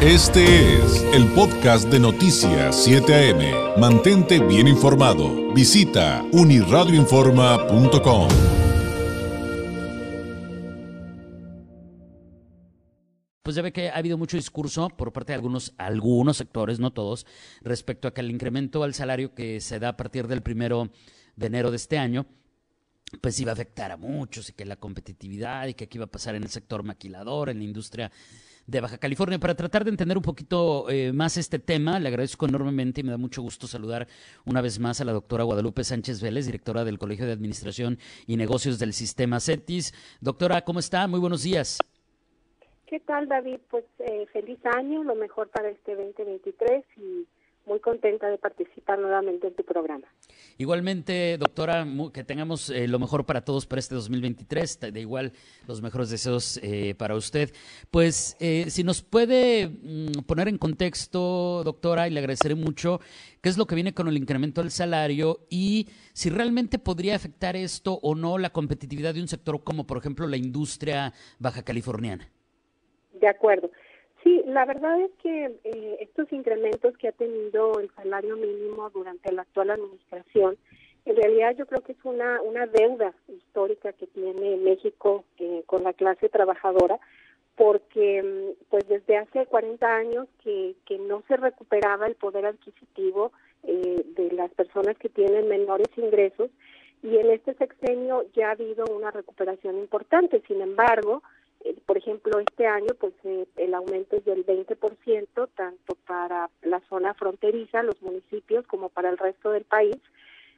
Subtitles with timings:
[0.00, 3.80] Este es el podcast de Noticias 7 AM.
[3.80, 5.52] Mantente bien informado.
[5.52, 8.28] Visita uniradioinforma.com.
[13.42, 16.92] Pues ya ve que ha habido mucho discurso por parte de algunos, algunos sectores, no
[16.92, 17.26] todos,
[17.62, 20.92] respecto a que el incremento al salario que se da a partir del primero
[21.34, 22.24] de enero de este año,
[23.20, 26.08] pues iba a afectar a muchos y que la competitividad y que aquí iba a
[26.08, 28.12] pasar en el sector maquilador, en la industria
[28.68, 29.38] de Baja California.
[29.38, 33.10] Para tratar de entender un poquito eh, más este tema, le agradezco enormemente y me
[33.10, 34.06] da mucho gusto saludar
[34.44, 38.36] una vez más a la doctora Guadalupe Sánchez Vélez, directora del Colegio de Administración y
[38.36, 39.94] Negocios del Sistema CETIS.
[40.20, 41.08] Doctora, ¿cómo está?
[41.08, 41.78] Muy buenos días.
[42.86, 43.58] ¿Qué tal, David?
[43.70, 47.26] Pues eh, feliz año, lo mejor para este 2023 y
[47.68, 50.06] muy contenta de participar nuevamente en tu programa.
[50.56, 55.32] Igualmente, doctora, que tengamos eh, lo mejor para todos para este 2023, de igual
[55.68, 57.50] los mejores deseos eh, para usted.
[57.90, 63.00] Pues eh, si nos puede mm, poner en contexto, doctora, y le agradeceré mucho,
[63.42, 67.54] qué es lo que viene con el incremento del salario y si realmente podría afectar
[67.54, 72.28] esto o no la competitividad de un sector como, por ejemplo, la industria baja californiana.
[73.12, 73.70] De acuerdo.
[74.22, 79.32] Sí, la verdad es que eh, estos incrementos que ha tenido el salario mínimo durante
[79.32, 80.56] la actual administración,
[81.04, 85.84] en realidad yo creo que es una, una deuda histórica que tiene México eh, con
[85.84, 86.98] la clase trabajadora,
[87.56, 93.32] porque mm, pues desde hace 40 años que, que no se recuperaba el poder adquisitivo
[93.64, 96.50] eh, de las personas que tienen menores ingresos
[97.02, 100.42] y en este sexenio ya ha habido una recuperación importante.
[100.46, 101.22] Sin embargo,
[101.86, 107.14] por ejemplo, este año pues eh, el aumento es del 20%, tanto para la zona
[107.14, 109.96] fronteriza, los municipios, como para el resto del país.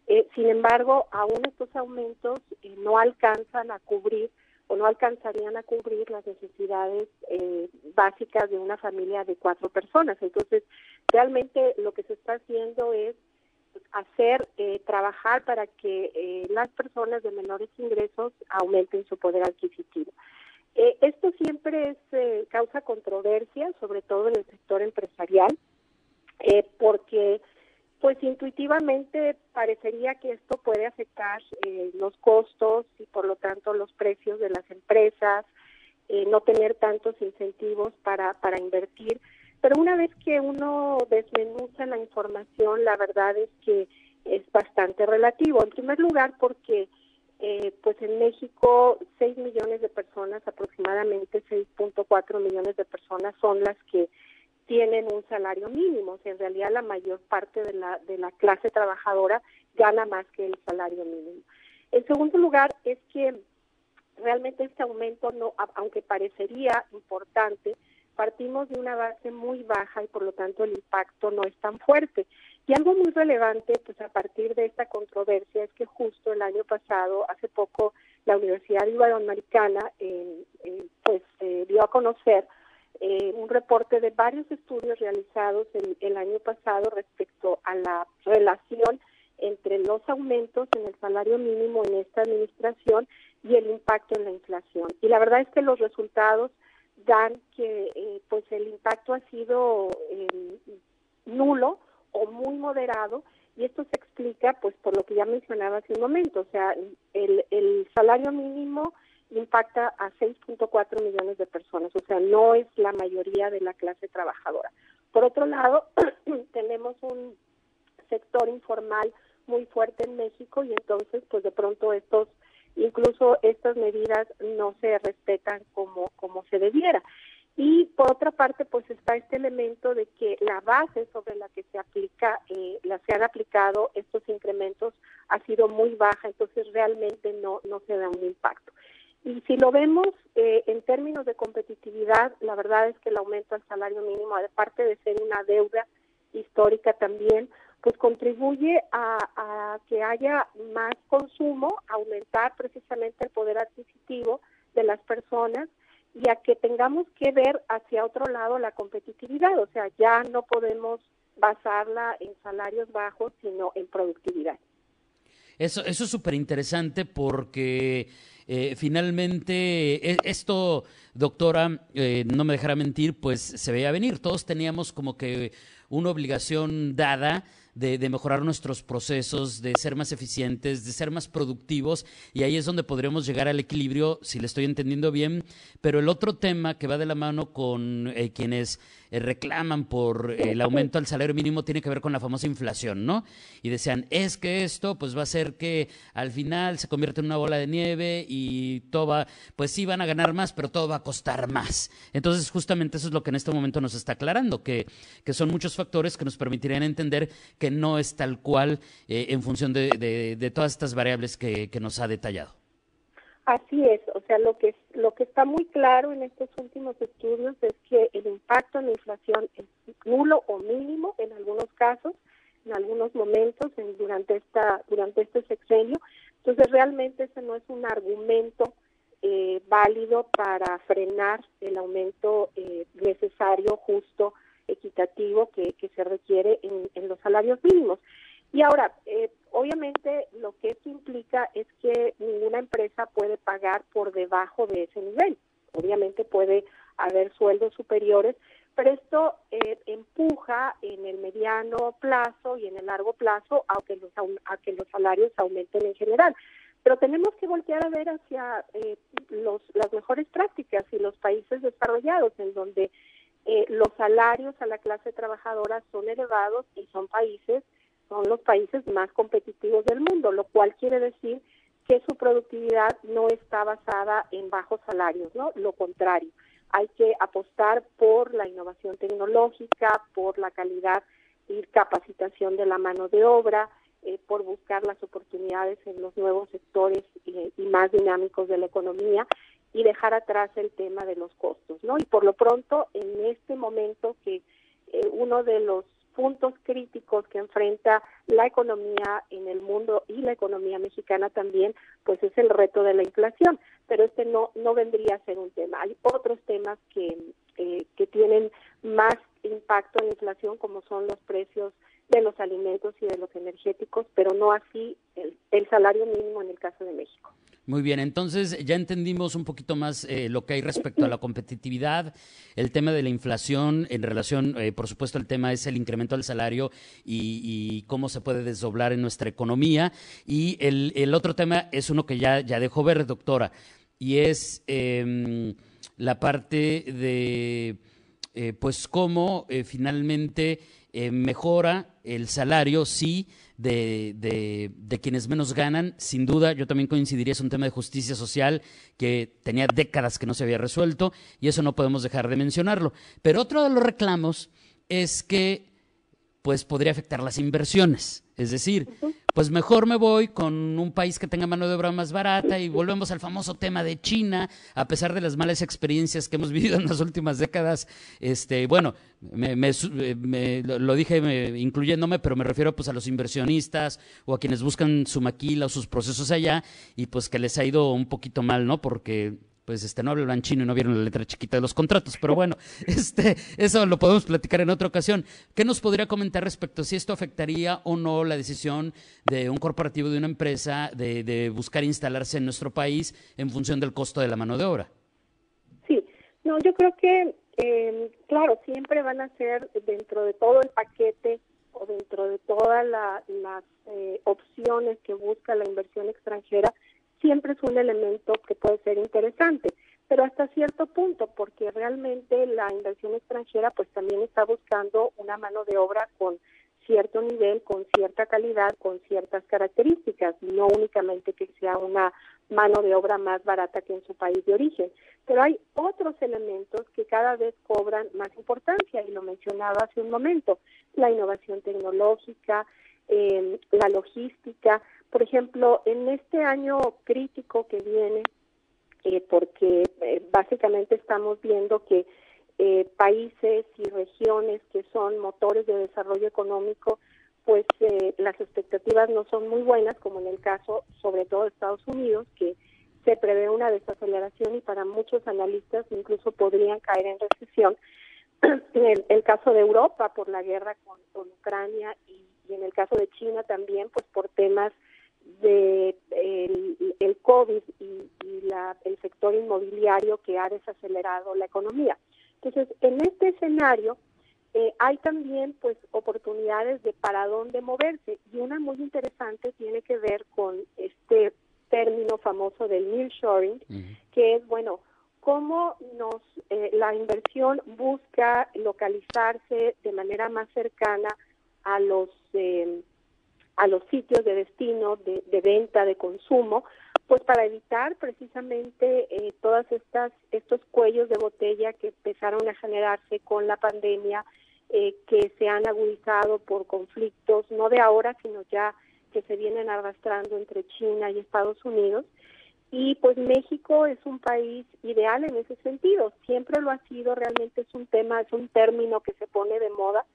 [0.06, 2.40] Eh, sin embargo, aún estos aumentos
[2.78, 4.30] no alcanzan a cubrir
[4.66, 7.08] o no alcanzarían a cubrir las necesidades
[7.94, 10.16] básicas de una familia de cuatro personas.
[10.20, 10.62] Entonces,
[11.12, 13.16] realmente lo que se está haciendo es
[13.90, 14.48] hacer,
[14.86, 20.12] trabajar para que las personas de menores ingresos aumenten su poder adquisitivo.
[20.74, 25.56] Eh, esto siempre es eh, causa controversia, sobre todo en el sector empresarial,
[26.40, 27.40] eh, porque
[28.00, 31.42] pues intuitivamente parecería que esto puede afectar
[31.92, 35.44] los costos y por lo tanto los precios de las empresas,
[36.28, 39.20] no tener tantos incentivos para, para invertir.
[39.60, 43.86] Pero una vez que uno desmenuza la información, la verdad es que
[44.24, 45.62] es bastante relativo.
[45.62, 46.88] En primer lugar, porque
[47.52, 53.76] eh, pues en México 6 millones de personas, aproximadamente 6.4 millones de personas son las
[53.90, 54.08] que
[54.66, 56.16] tienen un salario mínimo.
[56.24, 59.42] en realidad la mayor parte de la, de la clase trabajadora
[59.74, 61.42] gana más que el salario mínimo.
[61.90, 63.34] En segundo lugar, es que
[64.22, 67.74] realmente este aumento, no, aunque parecería importante,
[68.20, 71.78] partimos de una base muy baja y por lo tanto el impacto no es tan
[71.78, 72.26] fuerte.
[72.66, 76.62] Y algo muy relevante, pues a partir de esta controversia, es que justo el año
[76.64, 77.94] pasado, hace poco,
[78.26, 79.90] la Universidad Iberoamericana
[81.02, 82.46] pues eh, dio a conocer
[83.00, 89.00] eh, un reporte de varios estudios realizados el, el año pasado respecto a la relación
[89.38, 93.08] entre los aumentos en el salario mínimo en esta administración
[93.42, 94.88] y el impacto en la inflación.
[95.00, 96.50] Y la verdad es que los resultados
[97.06, 99.90] dan que pues el impacto ha sido
[101.26, 101.78] nulo
[102.12, 103.22] o muy moderado
[103.56, 106.74] y esto se explica pues por lo que ya mencionaba hace un momento, o sea,
[107.12, 108.94] el, el salario mínimo
[109.30, 114.08] impacta a 6.4 millones de personas, o sea, no es la mayoría de la clase
[114.08, 114.70] trabajadora.
[115.12, 115.86] Por otro lado,
[116.52, 117.36] tenemos un
[118.08, 119.12] sector informal
[119.46, 122.28] muy fuerte en México y entonces pues de pronto estos
[122.76, 127.02] incluso estas medidas no se respetan como como se debiera.
[127.56, 131.62] Y por otra parte, pues está este elemento de que la base sobre la que
[131.64, 134.94] se aplica, eh, la, se han aplicado estos incrementos
[135.28, 138.72] ha sido muy baja, entonces realmente no, no se da un impacto.
[139.24, 143.54] Y si lo vemos eh, en términos de competitividad, la verdad es que el aumento
[143.54, 145.86] al salario mínimo, aparte de ser una deuda
[146.32, 147.50] histórica también,
[147.82, 154.40] pues contribuye a, que haya más consumo, aumentar precisamente el poder adquisitivo
[154.74, 155.68] de las personas
[156.14, 160.42] y a que tengamos que ver hacia otro lado la competitividad, o sea, ya no
[160.42, 161.00] podemos
[161.36, 164.58] basarla en salarios bajos, sino en productividad.
[165.58, 168.08] Eso, eso es súper interesante porque
[168.46, 170.84] eh, finalmente e, esto,
[171.14, 174.18] doctora, eh, no me dejará mentir, pues se veía venir.
[174.18, 175.52] Todos teníamos como que
[175.88, 177.44] una obligación dada
[177.80, 182.04] de, mejorar nuestros procesos, de ser más eficientes, de ser más productivos,
[182.34, 185.44] y ahí es donde podremos llegar al equilibrio, si le estoy entendiendo bien.
[185.80, 188.78] Pero el otro tema que va de la mano con eh, quienes
[189.10, 193.06] eh, reclaman por el aumento al salario mínimo tiene que ver con la famosa inflación,
[193.06, 193.24] ¿no?
[193.62, 197.26] Y decían, es que esto pues va a hacer que al final se convierta en
[197.26, 200.86] una bola de nieve y todo va, pues sí van a ganar más, pero todo
[200.86, 201.90] va a costar más.
[202.12, 204.86] Entonces justamente eso es lo que en este momento nos está aclarando, que,
[205.24, 208.78] que son muchos factores que nos permitirían entender que no es tal cual
[209.08, 212.50] eh, en función de, de, todas estas variables que, que nos ha detallado.
[213.46, 217.56] Así es, o sea, lo que lo que está muy claro en estos últimos estudios
[217.62, 219.64] es que el impacto en la inflación es
[220.04, 222.14] nulo o mínimo en algunos casos,
[222.66, 225.96] en algunos momentos en, durante esta durante este sexenio.
[226.44, 228.74] Entonces, realmente ese no es un argumento
[229.22, 234.32] eh, válido para frenar el aumento eh, necesario, justo,
[235.08, 237.98] que, se requiere en, en los salarios mínimos.
[238.52, 244.12] Y ahora, eh, obviamente lo que esto implica es que ninguna empresa puede pagar por
[244.12, 245.36] debajo de ese nivel.
[245.72, 246.64] Obviamente puede
[246.96, 248.34] haber sueldos superiores,
[248.74, 253.96] pero esto eh, empuja en el mediano plazo y en el largo plazo a que
[253.96, 254.10] los,
[254.46, 256.34] a que los salarios aumenten en general.
[256.82, 258.96] Pero tenemos que voltear a ver hacia eh,
[259.28, 262.90] los, las mejores prácticas y los países desarrollados, en donde
[263.52, 267.64] eh, los salarios a la clase trabajadora son elevados y son países
[268.08, 271.42] son los países más competitivos del mundo, lo cual quiere decir
[271.88, 275.50] que su productividad no está basada en bajos salarios, ¿no?
[275.56, 276.30] Lo contrario,
[276.70, 281.02] hay que apostar por la innovación tecnológica, por la calidad
[281.48, 283.68] y capacitación de la mano de obra,
[284.02, 288.66] eh, por buscar las oportunidades en los nuevos sectores y, y, más dinámicos de la
[288.66, 289.26] economía
[289.72, 291.96] y dejar atrás el tema de los costos, ¿no?
[291.98, 294.42] Y por lo pronto, en este momento que
[294.92, 295.84] eh, uno de los
[296.14, 301.74] puntos críticos que enfrenta la economía en el mundo y la economía mexicana también,
[302.04, 305.50] pues es el reto de la inflación, pero este no no vendría a ser un
[305.50, 305.80] tema.
[305.80, 307.16] Hay otros temas que
[307.56, 308.50] eh, que tienen
[308.82, 309.14] más
[309.44, 311.72] impacto en la inflación como son los precios
[312.08, 316.50] de los alimentos y de los energéticos, pero no así el, el salario mínimo en
[316.50, 317.32] el caso de México.
[317.70, 321.18] Muy bien, entonces ya entendimos un poquito más eh, lo que hay respecto a la
[321.18, 322.12] competitividad,
[322.56, 326.16] el tema de la inflación en relación, eh, por supuesto, el tema es el incremento
[326.16, 326.72] del salario
[327.04, 329.92] y, cómo se puede desdoblar en nuestra economía.
[330.26, 333.52] Y el, otro tema es uno que ya, ya dejó ver, doctora,
[334.00, 335.54] y es eh,
[335.96, 336.56] la parte
[336.88, 337.76] de,
[338.34, 340.60] eh, pues, cómo eh, finalmente
[340.92, 345.94] mejora el salario, sí, de, de, de, quienes menos ganan.
[345.98, 348.60] Sin duda, yo también coincidiría, es un tema de justicia social
[348.96, 352.92] que tenía décadas que no se había resuelto y eso no podemos dejar de mencionarlo.
[353.22, 354.50] Pero otro de los reclamos
[354.88, 355.70] es que
[356.42, 358.24] pues podría afectar las inversiones.
[358.36, 358.88] Es decir,
[359.34, 362.68] pues mejor me voy con un país que tenga mano de obra más barata y
[362.68, 366.76] volvemos al famoso tema de China, a pesar de las malas experiencias que hemos vivido
[366.76, 367.86] en las últimas décadas.
[368.20, 374.00] Este, bueno, me, me, lo dije me, incluyéndome, pero me refiero pues a los inversionistas
[374.24, 376.64] o a quienes buscan su maquila o sus procesos allá
[376.96, 378.80] y pues que les ha ido un poquito mal, ¿no?
[378.80, 382.16] Porque pues este no hablan chino y no vieron la letra chiquita de los contratos,
[382.20, 385.24] pero bueno, este eso lo podemos platicar en otra ocasión.
[385.54, 388.92] ¿Qué nos podría comentar respecto a si esto afectaría o no la decisión
[389.24, 393.80] de un corporativo de una empresa de, de buscar instalarse en nuestro país en función
[393.80, 394.90] del costo de la mano de obra?
[395.86, 396.04] Sí,
[396.44, 401.40] no, yo creo que eh, claro, siempre van a ser dentro de todo el paquete
[401.72, 406.72] o dentro de todas la, las eh, opciones que busca la inversión extranjera,
[407.20, 409.68] siempre es un elemento que puede ser interesante,
[410.08, 415.64] pero hasta cierto punto, porque realmente la inversión extranjera pues también está buscando una mano
[415.64, 416.38] de obra con
[416.86, 422.12] cierto nivel, con cierta calidad, con ciertas características, no únicamente que sea una
[422.48, 424.90] mano de obra más barata que en su país de origen.
[425.26, 430.10] Pero hay otros elementos que cada vez cobran más importancia, y lo mencionaba hace un
[430.10, 430.58] momento,
[430.94, 432.66] la innovación tecnológica,
[433.06, 438.22] eh, la logística, por ejemplo, en este año crítico que viene,
[439.04, 442.06] eh, porque eh, básicamente estamos viendo que
[442.62, 446.98] eh, países y regiones que son motores de desarrollo económico,
[447.46, 451.48] pues eh, las expectativas no son muy buenas, como en el caso sobre todo de
[451.48, 452.56] Estados Unidos, que
[453.06, 457.76] se prevé una desaceleración y para muchos analistas incluso podrían caer en recesión.
[458.74, 461.00] En el, el caso de Europa por la guerra con,
[461.40, 464.72] Ucrania y en el caso de China también, pues por temas
[465.40, 471.96] de el, el COVID y, y la, el sector inmobiliario que ha desacelerado la economía.
[472.42, 473.96] Entonces, en este escenario,
[474.54, 479.96] eh, hay también pues oportunidades de para dónde moverse y una muy interesante tiene que
[479.98, 481.32] ver con este
[481.68, 483.60] término famoso del nearshoring,
[484.12, 484.80] que es bueno
[485.20, 491.08] cómo nos eh, la inversión busca localizarse de manera más cercana
[491.62, 492.80] a los eh,
[493.60, 496.64] a los sitios de destino de, venta de consumo
[497.06, 503.20] pues para evitar precisamente eh, todas estas estos cuellos de botella que empezaron a generarse
[503.20, 504.24] con la pandemia
[504.70, 508.74] eh, que se han agudizado por conflictos no de ahora sino ya
[509.12, 512.06] que se vienen arrastrando entre China y Estados Unidos.
[512.70, 516.12] Y pues México es un país ideal en ese sentido.
[516.24, 519.70] Siempre lo ha sido realmente es un tema es un término que se pone de
[519.70, 520.06] moda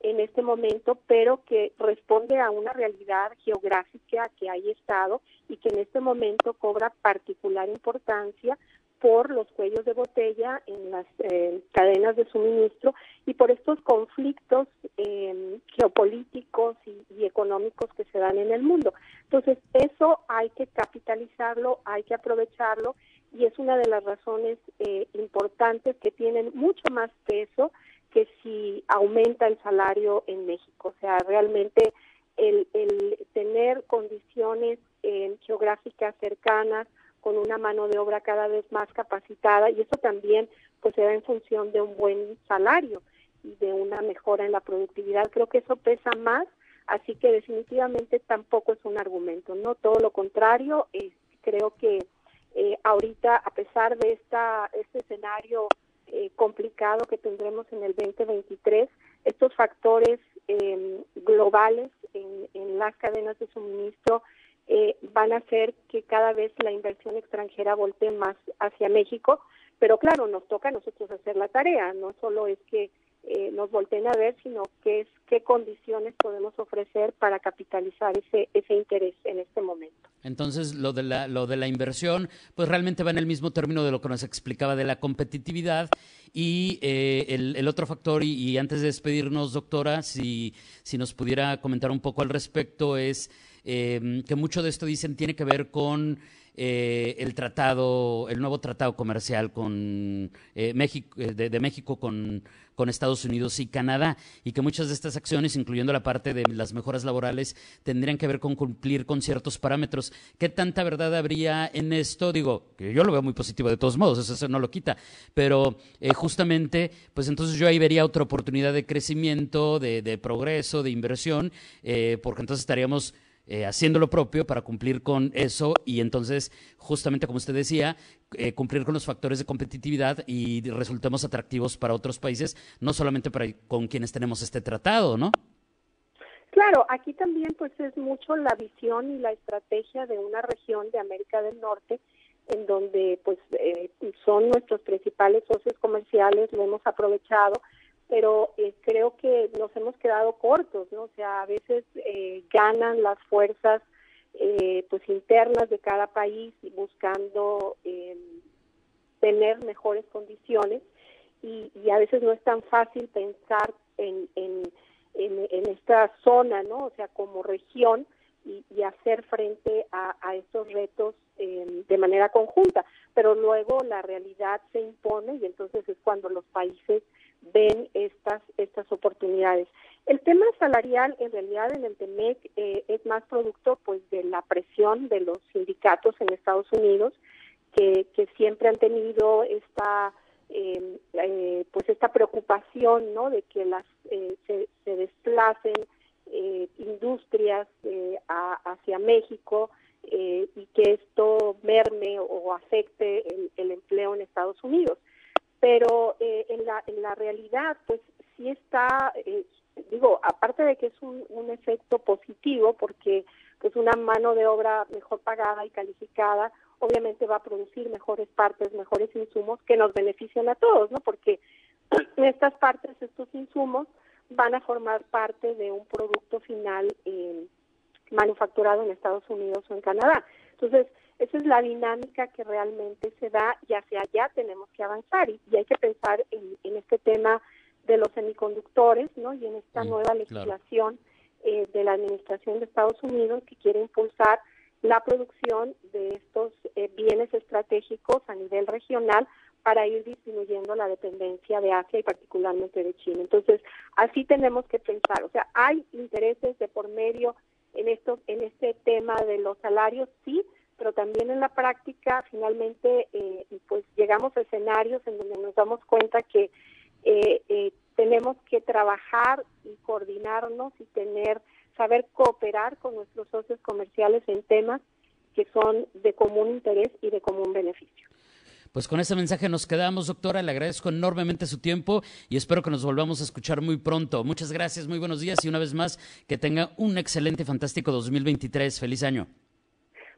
[0.00, 5.68] en este momento, pero que responde a una realidad geográfica que hay estado y que
[5.68, 8.58] en este momento cobra particular importancia
[9.00, 12.94] por los cuellos de botella en las eh, cadenas de suministro
[13.26, 18.92] y por estos conflictos eh, geopolíticos y, económicos que se dan en el mundo.
[19.24, 22.94] Entonces, eso hay que capitalizarlo, hay que aprovecharlo
[23.32, 27.72] y es una de las razones eh, importantes que tienen mucho más peso
[28.12, 30.88] que si aumenta el salario en México.
[30.88, 31.92] O sea, realmente
[32.36, 36.86] el, el tener condiciones eh, geográficas cercanas,
[37.20, 40.48] con una mano de obra cada vez más capacitada, y eso también
[40.80, 43.02] pues se en función de un buen salario
[43.44, 45.30] y de una mejora en la productividad.
[45.30, 46.46] Creo que eso pesa más,
[46.86, 50.88] así que definitivamente tampoco es un argumento, no todo lo contrario.
[50.94, 51.10] Eh,
[51.42, 52.06] creo que
[52.54, 55.68] eh, ahorita, a pesar de esta este escenario
[56.12, 58.88] eh, complicado que tendremos en el 2023.
[59.24, 64.22] Estos factores em, globales en, en, las cadenas de suministro
[64.68, 69.40] eh, van a hacer que cada vez la inversión extranjera voltee más hacia México,
[69.78, 72.90] pero claro, nos toca a nosotros hacer la tarea, no solo es que
[73.24, 78.48] eh, nos volteen a ver, sino qué es qué condiciones podemos ofrecer para capitalizar ese
[78.54, 80.08] ese interés en este momento.
[80.22, 83.84] Entonces, lo de la lo de la inversión, pues realmente va en el mismo término
[83.84, 85.88] de lo que nos explicaba de la competitividad
[86.32, 91.60] y eh, el, otro factor y, y, antes de despedirnos, doctora, si si nos pudiera
[91.60, 93.30] comentar un poco al respecto es
[93.64, 96.18] eh, que mucho de esto dicen tiene que ver con
[96.56, 102.42] eh, el tratado, el nuevo tratado comercial con eh, México, eh, de, México con,
[102.74, 106.42] con, Estados Unidos y Canadá, y que muchas de estas acciones, incluyendo la parte de
[106.52, 110.12] las mejoras laborales, tendrían que ver con cumplir con ciertos parámetros.
[110.38, 112.32] ¿Qué tanta verdad habría en esto?
[112.32, 114.96] Digo, que yo lo veo muy positivo de todos modos, eso, no lo quita,
[115.32, 120.82] pero eh, justamente, pues entonces yo ahí vería otra oportunidad de crecimiento, de, de progreso,
[120.82, 121.52] de inversión,
[122.22, 123.14] porque entonces estaríamos
[123.52, 127.96] eh, haciendo lo propio para cumplir con eso y entonces, justamente como usted decía,
[128.38, 133.28] eh, cumplir con los factores de competitividad y resultemos atractivos para otros países, no solamente
[133.28, 135.32] para con quienes tenemos este tratado, ¿no?
[136.50, 141.00] Claro, aquí también pues es mucho la visión y la estrategia de una región de
[141.00, 141.98] América del Norte
[142.46, 143.90] en donde pues eh,
[144.24, 147.60] son nuestros principales socios comerciales, lo hemos aprovechado
[148.10, 151.04] pero eh, creo que nos hemos quedado cortos, ¿no?
[151.04, 153.80] O sea, a veces eh, ganan las fuerzas
[154.34, 158.16] eh, pues internas de cada país buscando eh,
[159.20, 160.82] tener mejores condiciones
[161.42, 164.62] y, y, a veces no es tan fácil pensar en, en,
[165.14, 166.78] en, esta zona, ¿no?
[166.78, 168.06] O sea, como región
[168.44, 174.02] y, y hacer frente a, a estos retos eh, de manera conjunta, pero luego la
[174.02, 177.02] realidad se impone y entonces es cuando los países
[177.52, 179.68] ven estas estas oportunidades.
[180.06, 184.42] El tema salarial en realidad en el TEMEC eh, es más producto pues de la
[184.42, 187.12] presión de los sindicatos en Estados Unidos
[187.76, 188.06] que,
[188.36, 190.12] siempre han tenido esta
[190.48, 195.74] eh, eh, pues esta preocupación no de que las eh, se, se, desplacen
[196.32, 197.68] eh, industrias
[198.28, 199.70] a, hacia México
[200.02, 204.98] y que esto merme o afecte el, el empleo en Estados Unidos
[205.60, 208.00] pero eh, en, la, en la realidad, pues
[208.36, 209.44] sí está, eh,
[209.90, 213.24] digo, aparte de que es un, un efecto positivo, porque
[213.60, 218.72] pues una mano de obra mejor pagada y calificada, obviamente va a producir mejores partes,
[218.72, 220.98] mejores insumos que nos benefician a todos, ¿no?
[221.00, 221.40] Porque
[222.16, 223.86] estas partes, estos insumos,
[224.30, 227.46] van a formar parte de un producto final eh,
[228.10, 230.24] manufacturado en Estados Unidos o en Canadá.
[230.52, 230.86] Entonces,
[231.20, 235.38] esa es la dinámica que realmente se da y hacia allá tenemos que avanzar y,
[235.52, 237.42] y hay que pensar en, en, este tema
[237.86, 239.34] de los semiconductores ¿no?
[239.34, 240.98] y en esta nueva legislación claro.
[241.44, 244.40] eh, de la Administración de Estados Unidos que quiere impulsar
[244.80, 249.28] la producción de estos eh, bienes estratégicos a nivel regional
[249.62, 253.20] para ir disminuyendo la dependencia de Asia y particularmente de China.
[253.20, 253.60] Entonces,
[253.96, 255.22] así tenemos que pensar.
[255.22, 257.36] O sea, hay intereses de por medio
[257.74, 260.42] en esto, en este tema de los salarios, sí,
[260.80, 265.84] pero también en la práctica, finalmente, eh, pues llegamos a escenarios en donde nos damos
[265.84, 266.50] cuenta que
[267.04, 271.42] eh, eh, tenemos que trabajar y coordinarnos y tener,
[271.76, 274.80] saber cooperar con nuestros socios comerciales en temas
[275.34, 278.08] que son de común interés y de común beneficio.
[278.72, 280.40] Pues con ese mensaje nos quedamos, doctora.
[280.42, 284.24] Le agradezco enormemente su tiempo y espero que nos volvamos a escuchar muy pronto.
[284.24, 287.92] Muchas gracias, muy buenos días y una vez más que tenga un excelente y fantástico
[287.92, 288.80] 2023.
[288.80, 289.28] Feliz año.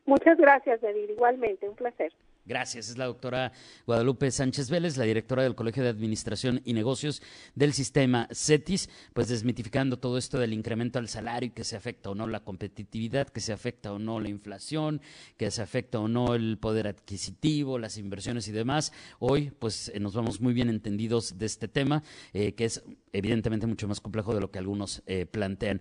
[0.04, 1.11] Muchas gracias, David.
[1.11, 2.12] Igualmente, un placer.
[2.44, 2.90] Gracias.
[2.90, 3.52] Es la doctora
[3.87, 7.23] Guadalupe Sánchez Vélez, la directora del Colegio de Administración y Negocios
[7.54, 12.16] del sistema CETIS, pues desmitificando todo esto del incremento al salario, que se afecta o
[12.16, 15.00] no la competitividad, que se afecta o no la inflación,
[15.37, 18.92] que se afecta o no el poder adquisitivo, las inversiones y demás.
[19.21, 22.82] Hoy, pues eh, nos vamos muy bien entendidos de este tema, eh, que es
[23.12, 25.80] evidentemente mucho más complejo de lo que algunos eh, plantean.